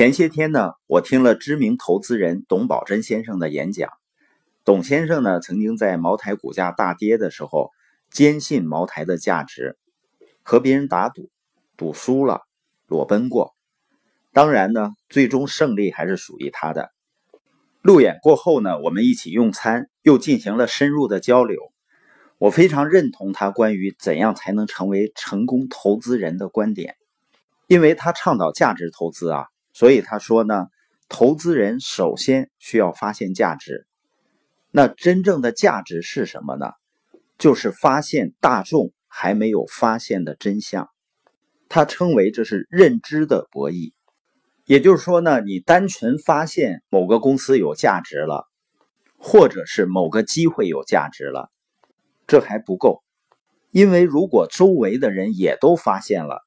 [0.00, 3.90] 前些天呢，我听了知名投资人董宝珍先生的演讲。
[4.64, 7.70] 董先生呢，曾经在茅台股价大跌的时候，
[8.10, 9.76] 坚信茅台的价值，
[10.42, 11.28] 和别人打赌，
[11.76, 12.40] 赌输了，
[12.86, 13.54] 裸奔过。
[14.32, 16.92] 当然呢，最终胜利还是属于他的。
[17.82, 21.60] 路演过后呢，我们一起用餐，又进行了深入的交流。
[22.38, 26.96] 我非常认同他关于怎样才能成为成功投资人的观点，
[27.66, 29.48] 因为他倡导价值投资啊。
[29.72, 30.66] 所以他说呢，
[31.08, 33.86] 投资人首先需要发现价值。
[34.70, 36.72] 那真正的价值是什么呢？
[37.38, 40.88] 就是发现大众还没有发现的真相。
[41.68, 43.92] 他称为这是认知的博弈。
[44.66, 48.46] 也就是说呢，你单纯发现某个公司有价值了，
[49.18, 51.50] 或者是某个机会有价值了，
[52.28, 53.02] 这还不够。
[53.72, 56.40] 因为如果周围的人也都发现了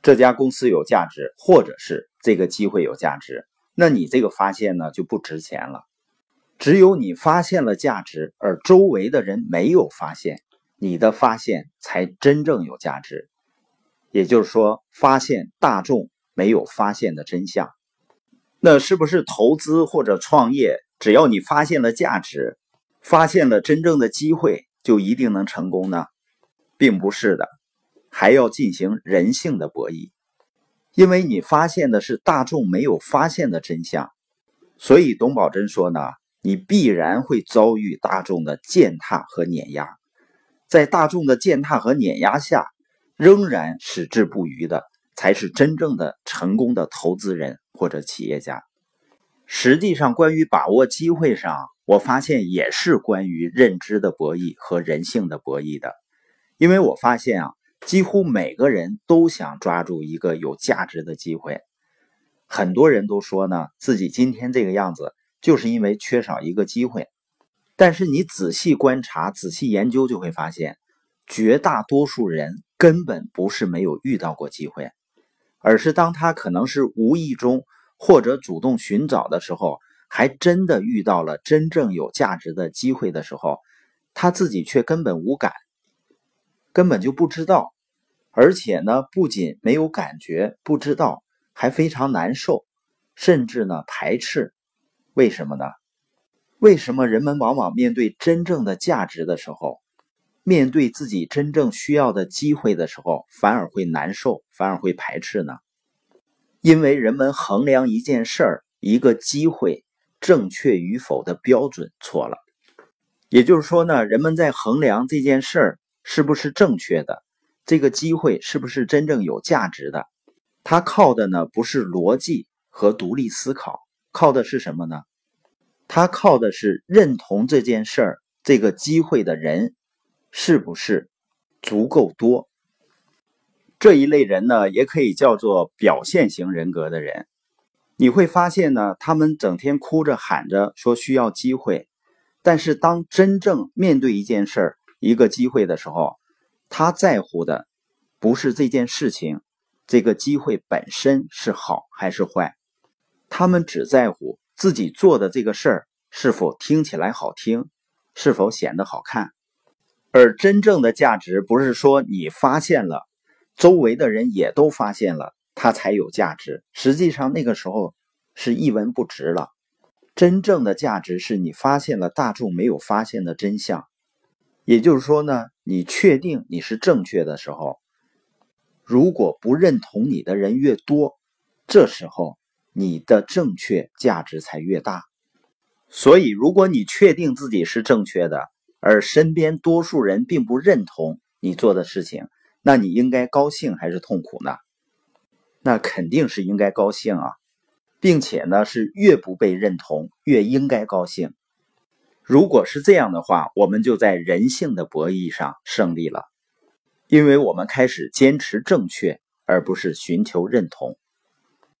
[0.00, 3.44] 这家公司有价值，或者是这个机会有价值，
[3.74, 5.82] 那你这个发现呢就不值钱了。
[6.58, 10.40] 只有你发现了价值，而周围的人没有发现，
[10.76, 13.28] 你的发现才真正有价值。
[14.12, 17.70] 也就是说，发现大众没有发现的真相。
[18.60, 22.58] 那是不是投资或者创业，只要你发现了价值，
[23.00, 26.06] 发现了真正的机会，就一定能成功呢？
[26.76, 27.48] 并不是的，
[28.08, 30.10] 还要进行人性的博弈。
[30.94, 34.10] 因为你发现的是大众没有发现的真相，
[34.76, 36.00] 所以董宝珍说呢，
[36.42, 39.88] 你必然会遭遇大众的践踏和碾压，
[40.68, 42.66] 在大众的践踏和碾压下，
[43.16, 44.84] 仍然矢志不渝的，
[45.16, 48.62] 才是真正的成功的投资人或者企业家。
[49.46, 55.94] 实际上，关于把握机会上，我发现也是关于认知的博弈和人性的博弈的，
[56.58, 57.52] 因为我发现啊。
[57.84, 61.60] 几乎每个人都想抓住一个有价值的机会，
[62.46, 67.08] 很多人都说呢，自己今天这个样子就是因为缺少一个机会。
[67.74, 70.78] 但是你仔细观察、仔细研究，就会发现，
[71.26, 74.90] 绝大多数人根本不是没有遇到过机会，
[75.58, 77.64] 而是当他可能是无意中
[77.98, 79.78] 或者主动寻找的时候，
[80.08, 83.58] 还真的遇到了真正有价值的机会的时候，
[84.14, 85.52] 他自己却根本无感。
[86.72, 87.74] 根本就不知道，
[88.30, 91.22] 而且呢，不仅没有感觉，不知道，
[91.52, 92.64] 还非常难受，
[93.14, 94.54] 甚至呢排斥。
[95.14, 95.64] 为什么呢？
[96.58, 99.80] 为什么人们往往面对真正的价值的时候，
[100.44, 105.54] 面对自己真正需要的机会的时候，反而会难受，反而会排斥呢？
[106.62, 109.84] 因为人们衡量一件事儿、一个机会
[110.20, 112.38] 正确与否的标准错了。
[113.28, 115.78] 也就是说呢，人们在衡量这件事儿。
[116.02, 117.22] 是不是正确的？
[117.64, 120.06] 这个机会是不是真正有价值的？
[120.64, 123.80] 它靠的呢不是逻辑和独立思考，
[124.10, 125.02] 靠的是什么呢？
[125.88, 129.74] 它靠的是认同这件事儿、这个机会的人
[130.30, 131.10] 是不是
[131.60, 132.48] 足够多？
[133.78, 137.26] 这一类人呢，也可以叫做表现型人格的人。
[137.96, 141.88] 你会发现呢，他们整天哭着喊着说需要机会，
[142.42, 146.20] 但是当真正面对一件事儿，一个机会的时候，
[146.68, 147.66] 他在乎的
[148.20, 149.40] 不是这件事情，
[149.88, 152.54] 这个机会本身是好还是坏，
[153.28, 157.68] 他们只在乎自己做的这个事儿是否听起来好听，
[158.14, 159.32] 是否显得好看。
[160.12, 163.08] 而真正的价值不是说你发现了，
[163.56, 166.62] 周围的人也都发现了，它才有价值。
[166.72, 167.92] 实际上那个时候
[168.36, 169.48] 是一文不值了。
[170.14, 173.88] 真正的价值是你发现了大众没有发现的真相。
[174.64, 177.78] 也就是说呢，你确定你是正确的时候，
[178.84, 181.18] 如果不认同你的人越多，
[181.66, 182.38] 这时候
[182.72, 185.02] 你的正确价值才越大。
[185.88, 188.48] 所以，如果你确定自己是正确的，
[188.80, 192.28] 而身边多数人并不认同你做的事情，
[192.62, 194.56] 那你应该高兴还是痛苦呢？
[195.60, 197.32] 那肯定是应该高兴啊，
[198.00, 201.34] 并且呢，是越不被认同越应该高兴。
[202.24, 206.22] 如果是这样的话，我们就在人性的博弈上胜利了，
[207.08, 210.96] 因为我们开始坚持正确，而不是寻求认同。